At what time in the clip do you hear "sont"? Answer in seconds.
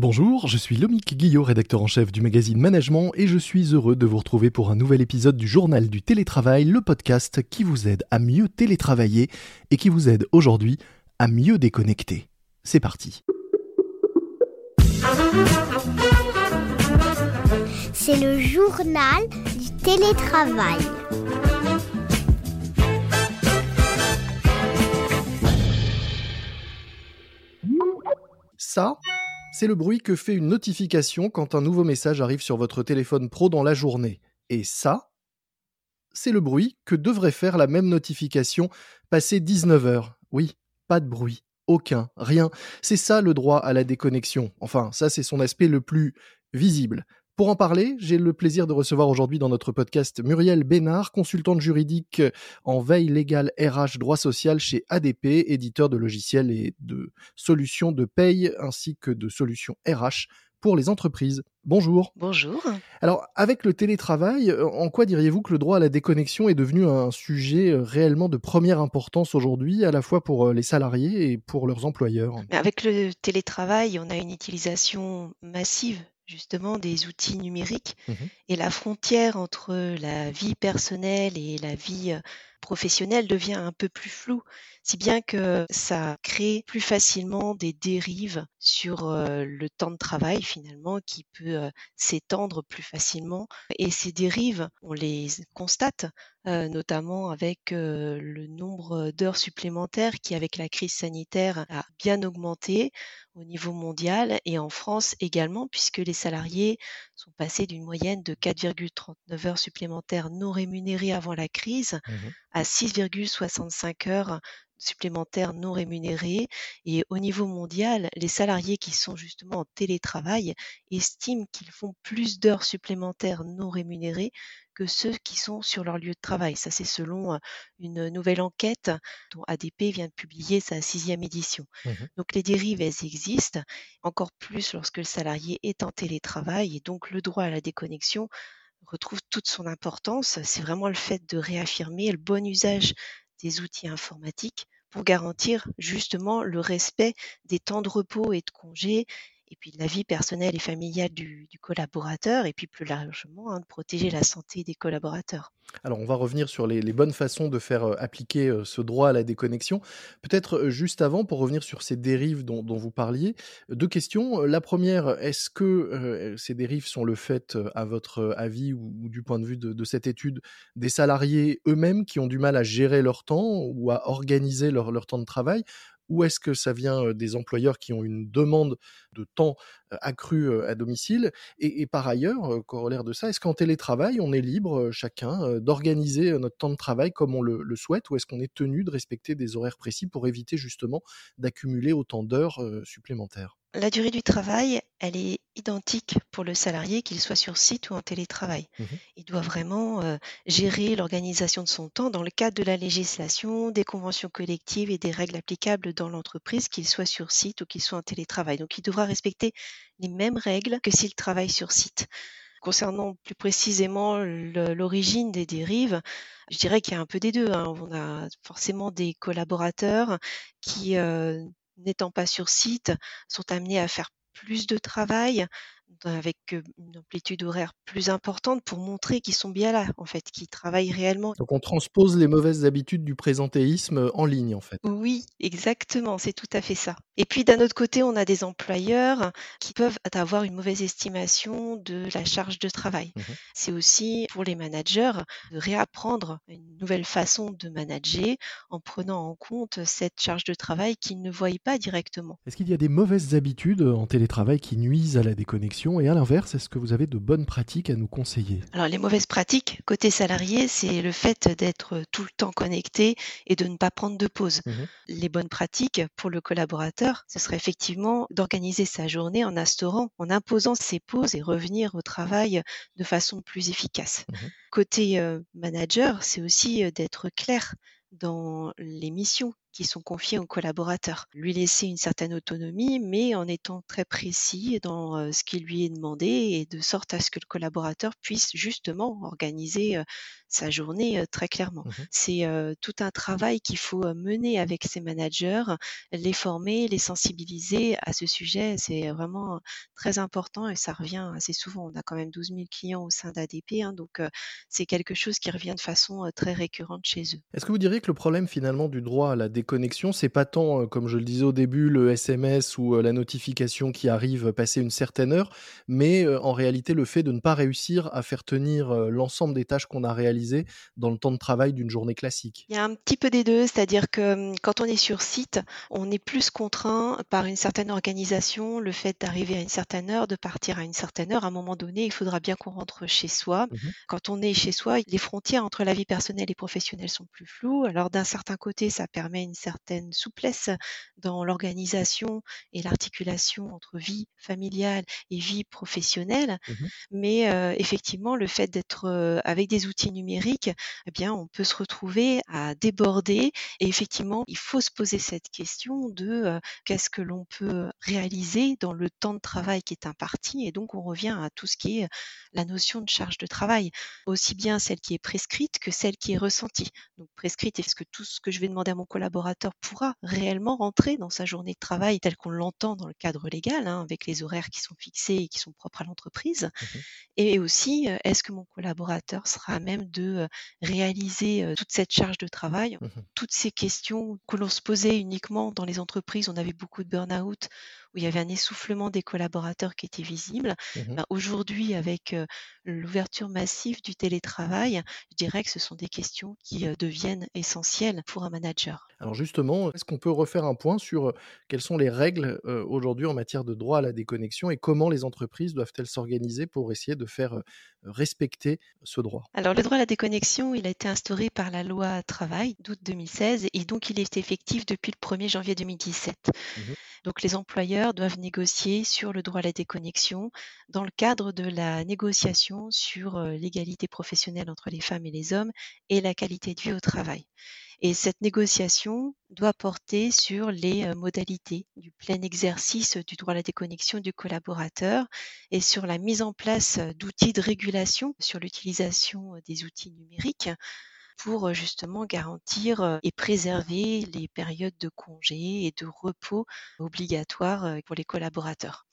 107.14-107.30, 118.90-119.14, 125.38-125.62, 166.86-167.04, 223.28-223.50, 229.34-229.50, 279.84-280.00, 337.08-337.26, 374.80-374.94, 375.58-375.72, 395.78-395.94, 401.80-401.96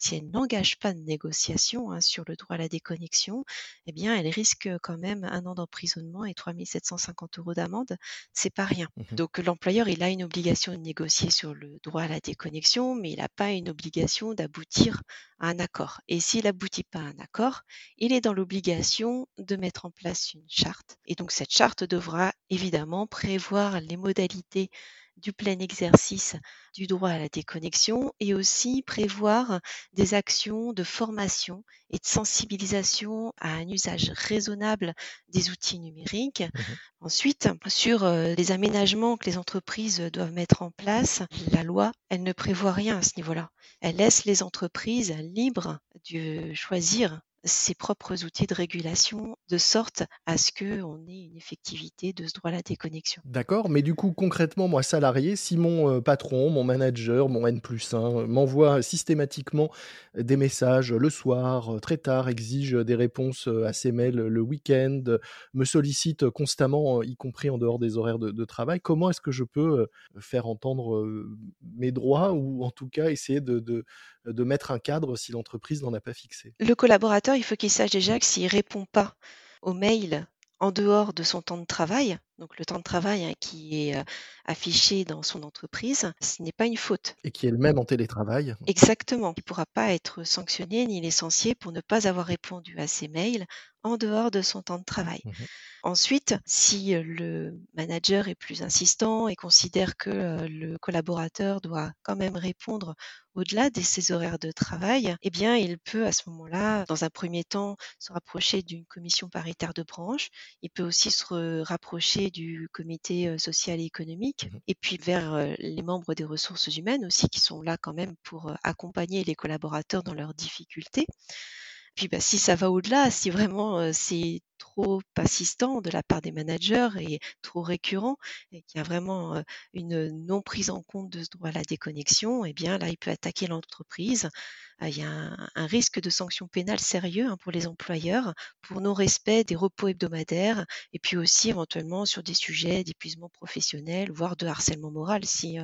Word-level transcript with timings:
Si 0.00 0.16
elle 0.16 0.30
n'engage 0.30 0.78
pas 0.78 0.94
de 0.94 1.00
négociation 1.00 1.92
hein, 1.92 2.00
sur 2.00 2.24
le 2.26 2.34
droit 2.34 2.56
à 2.56 2.58
la 2.58 2.68
déconnexion, 2.68 3.44
eh 3.86 3.92
bien, 3.92 4.16
elle 4.16 4.28
risque 4.28 4.68
quand 4.82 4.96
même 4.96 5.24
un 5.24 5.44
an 5.44 5.54
d'emprisonnement 5.54 6.24
et 6.24 6.32
3 6.32 6.54
750 6.64 7.38
euros 7.38 7.52
d'amende. 7.52 7.96
C'est 8.32 8.54
pas 8.54 8.64
rien. 8.64 8.88
Mmh 8.96 9.14
Donc, 9.14 9.38
l'employeur, 9.38 9.88
il 9.88 10.02
a 10.02 10.08
une 10.08 10.24
obligation 10.24 10.72
de 10.72 10.78
négocier 10.78 11.30
sur 11.30 11.54
le 11.54 11.78
droit 11.84 12.02
à 12.02 12.08
la 12.08 12.20
déconnexion, 12.20 12.94
mais 12.94 13.10
il 13.10 13.18
n'a 13.18 13.28
pas 13.28 13.50
une 13.50 13.68
obligation 13.68 14.32
d'aboutir 14.32 15.02
à 15.38 15.48
un 15.48 15.58
accord. 15.58 16.00
Et 16.08 16.18
s'il 16.18 16.44
n'aboutit 16.44 16.84
pas 16.84 17.00
à 17.00 17.02
un 17.02 17.18
accord, 17.18 17.60
il 17.98 18.12
est 18.12 18.22
dans 18.22 18.32
l'obligation 18.32 19.28
de 19.38 19.56
mettre 19.56 19.84
en 19.84 19.90
place 19.90 20.32
une 20.32 20.48
charte. 20.48 20.96
Et 21.06 21.14
donc, 21.14 21.30
cette 21.30 21.52
charte 21.52 21.84
devra 21.84 22.32
évidemment 22.48 23.06
prévoir 23.06 23.80
les 23.80 23.98
modalités 23.98 24.70
du 25.20 25.32
plein 25.32 25.58
exercice 25.58 26.36
du 26.74 26.86
droit 26.86 27.10
à 27.10 27.18
la 27.18 27.28
déconnexion 27.28 28.12
et 28.20 28.34
aussi 28.34 28.82
prévoir 28.82 29.60
des 29.92 30.14
actions 30.14 30.72
de 30.72 30.84
formation 30.84 31.64
et 31.90 31.98
de 31.98 32.06
sensibilisation 32.06 33.32
à 33.38 33.50
un 33.50 33.68
usage 33.68 34.10
raisonnable 34.14 34.94
des 35.28 35.50
outils 35.50 35.80
numériques. 35.80 36.42
Mmh 36.42 36.62
Ensuite, 37.02 37.48
sur 37.66 38.06
les 38.06 38.52
aménagements 38.52 39.16
que 39.16 39.24
les 39.24 39.38
entreprises 39.38 40.00
doivent 40.12 40.34
mettre 40.34 40.60
en 40.60 40.70
place, 40.70 41.22
la 41.50 41.62
loi, 41.62 41.92
elle 42.10 42.22
ne 42.22 42.34
prévoit 42.34 42.72
rien 42.72 42.98
à 42.98 43.02
ce 43.02 43.12
niveau-là. 43.16 43.48
Elle 43.80 43.96
laisse 43.96 44.26
les 44.26 44.42
entreprises 44.42 45.14
libres 45.18 45.78
de 46.10 46.52
choisir 46.52 47.22
ses 47.44 47.74
propres 47.74 48.24
outils 48.24 48.46
de 48.46 48.54
régulation 48.54 49.36
de 49.48 49.58
sorte 49.58 50.02
à 50.26 50.36
ce 50.36 50.50
qu'on 50.52 51.06
ait 51.08 51.24
une 51.24 51.36
effectivité 51.36 52.12
de 52.12 52.26
ce 52.26 52.34
droit 52.34 52.50
à 52.50 52.54
la 52.54 52.62
déconnexion. 52.62 53.22
D'accord, 53.24 53.70
mais 53.70 53.82
du 53.82 53.94
coup, 53.94 54.12
concrètement, 54.12 54.68
moi, 54.68 54.82
salarié, 54.82 55.36
si 55.36 55.56
mon 55.56 56.00
patron, 56.02 56.50
mon 56.50 56.64
manager, 56.64 57.28
mon 57.28 57.46
N+1 57.46 58.26
m'envoie 58.26 58.82
systématiquement 58.82 59.70
des 60.14 60.36
messages 60.36 60.92
le 60.92 61.10
soir, 61.10 61.80
très 61.80 61.96
tard, 61.96 62.28
exige 62.28 62.72
des 62.72 62.94
réponses 62.94 63.48
à 63.64 63.72
ses 63.72 63.92
mails 63.92 64.16
le 64.16 64.40
week-end, 64.40 65.02
me 65.54 65.64
sollicite 65.64 66.28
constamment, 66.30 67.02
y 67.02 67.16
compris 67.16 67.50
en 67.50 67.58
dehors 67.58 67.78
des 67.78 67.96
horaires 67.96 68.18
de, 68.18 68.44
travail, 68.44 68.80
comment 68.80 69.10
est-ce 69.10 69.20
que 69.20 69.30
je 69.30 69.44
peux 69.44 69.86
faire 70.18 70.46
entendre 70.46 71.06
mes 71.76 71.92
droits 71.92 72.32
ou 72.32 72.64
en 72.64 72.70
tout 72.70 72.88
cas 72.88 73.10
essayer 73.10 73.40
de, 73.40 73.84
de 74.24 74.44
mettre 74.44 74.70
un 74.70 74.78
cadre 74.78 75.16
si 75.16 75.32
l'entreprise 75.32 75.82
n'en 75.82 75.94
a 75.94 76.00
pas 76.00 76.14
fixé. 76.14 76.54
Le 76.60 76.74
collaborateur, 76.74 77.36
il 77.36 77.44
faut 77.44 77.56
qu'il 77.56 77.70
sache 77.70 77.90
déjà 77.90 78.18
que 78.18 78.26
s'il 78.26 78.46
répond 78.46 78.86
pas 78.92 79.16
aux 79.62 79.74
mails 79.74 80.26
en 80.58 80.72
dehors 80.72 81.14
de 81.14 81.22
son 81.22 81.42
temps 81.42 81.58
de 81.58 81.64
travail, 81.64 82.18
donc 82.40 82.58
le 82.58 82.64
temps 82.64 82.78
de 82.78 82.82
travail 82.82 83.24
hein, 83.24 83.34
qui 83.38 83.90
est 83.90 84.04
affiché 84.46 85.04
dans 85.04 85.22
son 85.22 85.42
entreprise, 85.42 86.12
ce 86.20 86.42
n'est 86.42 86.52
pas 86.52 86.66
une 86.66 86.78
faute. 86.78 87.14
Et 87.22 87.30
qui 87.30 87.46
est 87.46 87.50
le 87.50 87.58
même 87.58 87.78
en 87.78 87.84
télétravail. 87.84 88.56
Exactement. 88.66 89.34
Il 89.36 89.40
ne 89.40 89.44
pourra 89.44 89.66
pas 89.66 89.92
être 89.92 90.24
sanctionné 90.24 90.86
ni 90.86 91.00
licencié 91.02 91.54
pour 91.54 91.70
ne 91.70 91.82
pas 91.82 92.08
avoir 92.08 92.26
répondu 92.26 92.78
à 92.78 92.86
ses 92.86 93.08
mails 93.08 93.46
en 93.82 93.96
dehors 93.96 94.30
de 94.30 94.42
son 94.42 94.62
temps 94.62 94.78
de 94.78 94.84
travail. 94.84 95.20
Mmh 95.24 95.32
Ensuite, 95.82 96.34
si 96.44 96.92
le 96.92 97.58
manager 97.74 98.28
est 98.28 98.34
plus 98.34 98.62
insistant 98.62 99.28
et 99.28 99.34
considère 99.34 99.96
que 99.96 100.46
le 100.46 100.76
collaborateur 100.76 101.62
doit 101.62 101.92
quand 102.02 102.16
même 102.16 102.36
répondre 102.36 102.94
au-delà 103.34 103.70
de 103.70 103.80
ses 103.80 104.12
horaires 104.12 104.38
de 104.38 104.50
travail, 104.50 105.16
eh 105.22 105.30
bien, 105.30 105.56
il 105.56 105.78
peut 105.78 106.04
à 106.04 106.12
ce 106.12 106.28
moment-là, 106.28 106.84
dans 106.86 107.04
un 107.04 107.08
premier 107.08 107.44
temps, 107.44 107.76
se 107.98 108.12
rapprocher 108.12 108.62
d'une 108.62 108.84
commission 108.84 109.30
paritaire 109.30 109.72
de 109.72 109.82
branche. 109.82 110.28
Il 110.60 110.68
peut 110.68 110.82
aussi 110.82 111.10
se 111.10 111.62
rapprocher 111.62 112.29
du 112.30 112.68
comité 112.72 113.38
social 113.38 113.80
et 113.80 113.84
économique 113.84 114.48
Mmh 114.52 114.60
et 114.68 114.74
puis 114.74 114.96
vers 114.98 115.54
les 115.58 115.82
membres 115.82 116.14
des 116.14 116.24
ressources 116.24 116.68
humaines 116.76 117.04
aussi 117.06 117.28
qui 117.28 117.40
sont 117.40 117.62
là 117.62 117.76
quand 117.76 117.92
même 117.94 118.14
pour 118.22 118.52
accompagner 118.62 119.24
les 119.24 119.34
collaborateurs 119.34 120.02
dans 120.02 120.14
leurs 120.14 120.34
difficultés. 120.34 121.06
Puis 121.94 122.08
bah, 122.08 122.20
si 122.20 122.38
ça 122.38 122.54
va 122.56 122.70
au-delà, 122.70 123.10
si 123.10 123.30
vraiment 123.30 123.92
c'est 123.92 124.40
trop 124.58 125.00
persistant 125.14 125.80
de 125.80 125.90
la 125.90 126.02
part 126.02 126.20
des 126.22 126.32
managers 126.32 126.88
et 127.00 127.20
trop 127.42 127.62
récurrent 127.62 128.16
et 128.52 128.62
qu'il 128.62 128.78
y 128.78 128.80
a 128.80 128.84
vraiment 128.84 129.42
une 129.74 130.08
non 130.26 130.42
prise 130.42 130.70
en 130.70 130.82
compte 130.82 131.10
de 131.10 131.22
ce 131.22 131.30
droit 131.30 131.48
à 131.50 131.52
la 131.52 131.62
déconnexion, 131.62 132.44
eh 132.44 132.52
bien 132.52 132.78
là, 132.78 132.88
il 132.88 132.96
peut 132.98 133.10
attaquer 133.10 133.46
l'entreprise. 133.46 134.28
Il 134.82 134.96
y 134.96 135.02
a 135.02 135.36
un, 135.54 135.66
risque 135.66 136.00
de 136.00 136.08
sanction 136.08 136.48
pénale 136.48 136.80
sérieux 136.80 137.26
hein, 137.26 137.36
pour 137.42 137.52
les 137.52 137.66
employeurs 137.66 138.34
pour 138.62 138.80
non-respect 138.80 139.44
des 139.44 139.54
repos 139.54 139.88
hebdomadaires 139.88 140.64
et 140.92 140.98
puis 140.98 141.18
aussi 141.18 141.50
éventuellement 141.50 142.06
sur 142.06 142.22
des 142.22 142.34
sujets 142.34 142.82
d'épuisement 142.82 143.28
professionnel, 143.28 144.10
voire 144.10 144.36
de 144.36 144.46
harcèlement 144.46 144.90
moral 144.90 145.24
si 145.24 145.58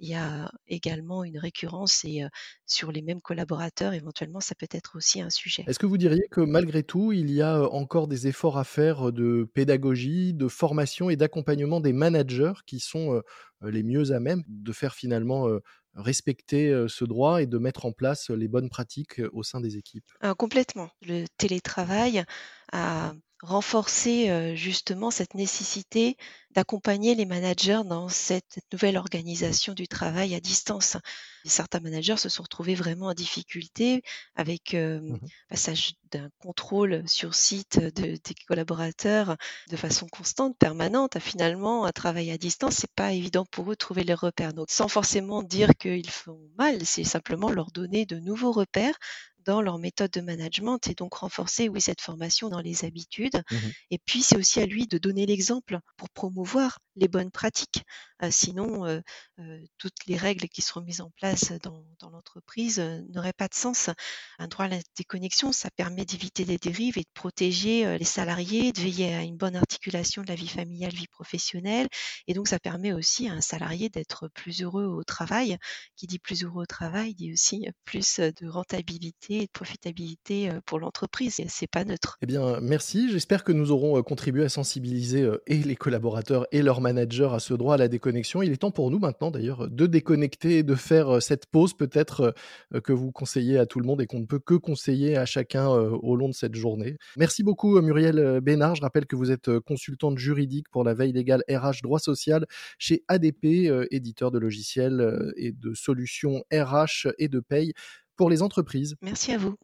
il 0.00 0.08
y 0.08 0.14
a 0.14 0.52
également 0.66 1.24
une 1.24 1.38
récurrence 1.38 2.04
et 2.04 2.22
sur 2.66 2.92
les 2.92 3.00
mêmes 3.00 3.22
collaborateurs, 3.22 3.94
éventuellement, 3.94 4.40
ça 4.40 4.54
peut 4.54 4.68
être 4.70 4.96
aussi 4.96 5.22
un 5.22 5.30
sujet. 5.30 5.64
Est-ce 5.66 5.78
que 5.78 5.86
vous 5.86 5.98
diriez 5.98 6.28
que 6.30 6.42
malgré 6.42 6.82
tout, 6.82 7.12
il 7.12 7.30
y 7.30 7.40
a 7.40 7.62
encore 7.70 8.08
des 8.08 8.26
efforts 8.26 8.58
à 8.58 8.64
faire 8.64 9.12
de 9.12 9.48
pédagogie, 9.54 10.34
de 10.34 10.48
formation 10.48 11.08
et 11.08 11.16
d'accompagnement 11.16 11.80
des 11.80 11.94
managers 11.94 12.52
qui 12.66 12.80
sont 12.80 13.22
les 13.62 13.82
mieux 13.82 14.12
à 14.12 14.20
même 14.20 14.42
de 14.46 14.72
faire 14.72 14.94
finalement 14.94 15.48
respecter 15.94 16.86
ce 16.88 17.04
droit 17.04 17.42
et 17.42 17.46
de 17.46 17.58
mettre 17.58 17.86
en 17.86 17.92
place 17.92 18.30
les 18.30 18.48
bonnes 18.48 18.68
pratiques 18.68 19.20
au 19.32 19.42
sein 19.42 19.60
des 19.60 19.76
équipes 19.76 20.10
ah, 20.20 20.34
Complètement. 20.34 20.90
Le 21.02 21.26
télétravail 21.38 22.24
a 22.72 23.14
renforcé 23.42 24.56
justement 24.56 25.10
cette 25.10 25.34
nécessité 25.34 26.16
d'accompagner 26.52 27.14
les 27.14 27.26
managers 27.26 27.82
dans 27.84 28.08
cette 28.08 28.58
nouvelle 28.72 28.96
organisation 28.96 29.74
du 29.74 29.86
travail 29.86 30.34
à 30.34 30.40
distance. 30.40 30.96
certains 31.44 31.80
managers 31.80 32.16
se 32.16 32.28
sont 32.28 32.42
retrouvés 32.42 32.74
vraiment 32.74 33.06
en 33.06 33.14
difficulté 33.14 34.02
avec 34.34 34.72
le 34.72 35.00
mmh 35.00 35.18
passage 35.48 35.94
d'un 36.10 36.30
contrôle 36.38 37.06
sur 37.06 37.34
site 37.34 37.78
de, 37.78 38.16
des 38.16 38.34
collaborateurs 38.46 39.36
de 39.70 39.76
façon 39.76 40.06
constante, 40.08 40.56
permanente, 40.58 41.16
à 41.16 41.20
finalement 41.20 41.84
un 41.84 41.92
travail 41.92 42.30
à 42.30 42.38
distance. 42.38 42.76
C'est 42.76 42.92
pas 42.94 43.12
évident 43.12 43.44
pour 43.50 43.66
eux 43.70 43.74
de 43.74 43.76
trouver 43.76 44.04
les 44.04 44.14
repères. 44.14 44.54
Donc, 44.54 44.70
sans 44.70 44.88
forcément 44.88 45.42
dire 45.42 45.74
qu'ils 45.78 46.10
font 46.10 46.40
mal, 46.56 46.84
c'est 46.84 47.04
simplement 47.04 47.50
leur 47.50 47.70
donner 47.72 48.06
de 48.06 48.18
nouveaux 48.18 48.52
repères 48.52 48.98
dans 49.44 49.60
leur 49.62 49.78
méthode 49.78 50.10
de 50.10 50.20
management 50.20 50.86
et 50.88 50.94
donc 50.94 51.14
renforcer 51.14 51.68
oui 51.68 51.80
cette 51.80 52.00
formation 52.00 52.48
dans 52.48 52.60
les 52.60 52.84
habitudes. 52.84 53.42
Mmh 53.50 53.56
et 53.90 53.98
puis 53.98 54.22
c'est 54.22 54.36
aussi 54.36 54.60
à 54.60 54.66
lui 54.66 54.86
de 54.86 54.98
donner 54.98 55.26
l'exemple 55.26 55.78
pour 55.96 56.10
promouvoir 56.10 56.78
les 56.98 57.08
bonnes 57.08 57.30
pratiques. 57.30 57.84
Euh, 58.22 58.28
sinon, 58.30 58.84
euh, 58.84 59.00
euh, 59.38 59.60
toutes 59.78 60.06
les 60.06 60.16
règles 60.16 60.48
qui 60.48 60.60
seront 60.60 60.80
mises 60.80 61.00
en 61.00 61.10
place 61.10 61.52
dans, 61.62 61.84
l'entreprise 62.10 62.80
n'auraient 63.10 63.32
pas 63.32 63.48
de 63.48 63.54
sens. 63.54 63.90
Un 64.38 64.48
droit 64.48 64.64
à 64.64 64.68
la 64.68 64.78
déconnexion, 64.96 65.52
ça 65.52 65.70
permet 65.70 66.04
d'éviter 66.04 66.44
des 66.44 66.58
dérives 66.58 66.98
et 66.98 67.02
de 67.02 67.10
protéger 67.14 67.98
les 67.98 68.04
salariés, 68.04 68.72
de 68.72 68.80
veiller 68.80 69.14
à 69.14 69.22
une 69.22 69.36
bonne 69.36 69.56
articulation 69.56 70.22
de 70.22 70.28
la 70.28 70.34
vie 70.34 70.48
familiale, 70.48 70.92
vie 70.92 71.06
professionnelle. 71.06 71.86
Et 72.26 72.34
donc, 72.34 72.48
ça 72.48 72.58
permet 72.58 72.92
aussi 72.92 73.28
à 73.28 73.32
un 73.32 73.40
salarié 73.40 73.88
d'être 73.88 74.28
plus 74.28 74.62
heureux 74.62 74.86
au 74.86 75.04
travail. 75.04 75.58
Qui 75.96 76.06
dit 76.06 76.18
plus 76.18 76.44
heureux 76.44 76.62
au 76.62 76.66
travail 76.66 77.14
dit 77.14 77.32
aussi 77.32 77.66
plus 77.84 78.20
de 78.20 78.48
rentabilité 78.48 79.42
et 79.42 79.46
de 79.46 79.52
profitabilité 79.52 80.50
pour 80.64 80.78
l'entreprise. 80.78 81.40
C'est 81.48 81.66
pas 81.66 81.84
neutre. 81.84 82.16
Eh 82.22 82.26
bien, 82.26 82.58
merci. 82.60 83.10
J'espère 83.10 83.44
que 83.44 83.52
nous 83.52 83.70
aurons 83.70 84.02
contribué 84.02 84.44
à 84.44 84.48
sensibiliser 84.48 85.28
et 85.46 85.58
les 85.58 85.76
collaborateurs 85.76 86.46
et 86.52 86.62
leurs 86.62 86.80
managers 86.92 87.28
à 87.32 87.38
ce 87.38 87.54
droit 87.54 87.74
à 87.74 87.76
la 87.76 87.88
déconnexion. 87.88 88.42
Il 88.42 88.50
est 88.52 88.56
temps 88.56 88.70
pour 88.70 88.90
nous 88.90 88.98
maintenant, 88.98 89.30
d'ailleurs, 89.30 89.68
de 89.68 89.86
déconnecter 89.86 90.58
et 90.58 90.62
de 90.62 90.74
faire 90.74 91.22
cette 91.22 91.46
pause 91.46 91.74
peut-être 91.74 92.34
que 92.82 92.92
vous 92.92 93.12
conseillez 93.12 93.58
à 93.58 93.66
tout 93.66 93.78
le 93.78 93.86
monde 93.86 94.00
et 94.00 94.06
qu'on 94.06 94.20
ne 94.20 94.26
peut 94.26 94.38
que 94.38 94.54
conseiller 94.54 95.16
à 95.16 95.26
chacun 95.26 95.68
au 95.68 96.16
long 96.16 96.28
de 96.28 96.34
cette 96.34 96.54
journée. 96.54 96.96
Merci 97.16 97.42
beaucoup, 97.42 97.80
Muriel 97.80 98.40
Bénard. 98.40 98.74
Je 98.74 98.82
rappelle 98.82 99.06
que 99.06 99.16
vous 99.16 99.30
êtes 99.30 99.58
consultante 99.60 100.18
juridique 100.18 100.68
pour 100.70 100.84
la 100.84 100.94
veille 100.94 101.12
légale 101.12 101.42
RH 101.50 101.82
droit 101.82 101.98
social 101.98 102.46
chez 102.78 103.04
ADP, 103.08 103.70
éditeur 103.90 104.30
de 104.30 104.38
logiciels 104.38 105.32
et 105.36 105.52
de 105.52 105.74
solutions 105.74 106.42
RH 106.52 107.08
et 107.18 107.28
de 107.28 107.40
paye 107.40 107.72
pour 108.16 108.30
les 108.30 108.42
entreprises. 108.42 108.96
Merci 109.02 109.32
à 109.32 109.38
vous. 109.38 109.54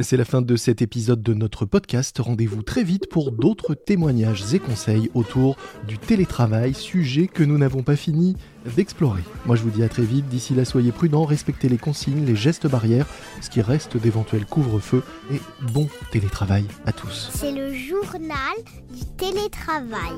C'est 0.00 0.16
la 0.16 0.24
fin 0.24 0.42
de 0.42 0.54
cet 0.54 0.80
épisode 0.80 1.24
de 1.24 1.34
notre 1.34 1.64
podcast. 1.64 2.16
Rendez-vous 2.20 2.62
très 2.62 2.84
vite 2.84 3.08
pour 3.08 3.32
d'autres 3.32 3.74
témoignages 3.74 4.54
et 4.54 4.60
conseils 4.60 5.10
autour 5.12 5.56
du 5.88 5.98
télétravail, 5.98 6.72
sujet 6.72 7.26
que 7.26 7.42
nous 7.42 7.58
n'avons 7.58 7.82
pas 7.82 7.96
fini 7.96 8.36
d'explorer. 8.76 9.22
Moi 9.44 9.56
je 9.56 9.64
vous 9.64 9.70
dis 9.70 9.82
à 9.82 9.88
très 9.88 10.04
vite, 10.04 10.28
d'ici 10.28 10.54
là 10.54 10.64
soyez 10.64 10.92
prudents, 10.92 11.24
respectez 11.24 11.68
les 11.68 11.78
consignes, 11.78 12.24
les 12.24 12.36
gestes 12.36 12.68
barrières, 12.68 13.08
ce 13.40 13.50
qui 13.50 13.60
reste 13.60 13.96
d'éventuels 13.96 14.46
couvre-feu 14.46 15.02
et 15.32 15.40
bon 15.72 15.88
télétravail 16.12 16.66
à 16.86 16.92
tous. 16.92 17.30
C'est 17.34 17.50
le 17.50 17.74
journal 17.74 18.54
du 18.94 19.04
télétravail. 19.16 20.14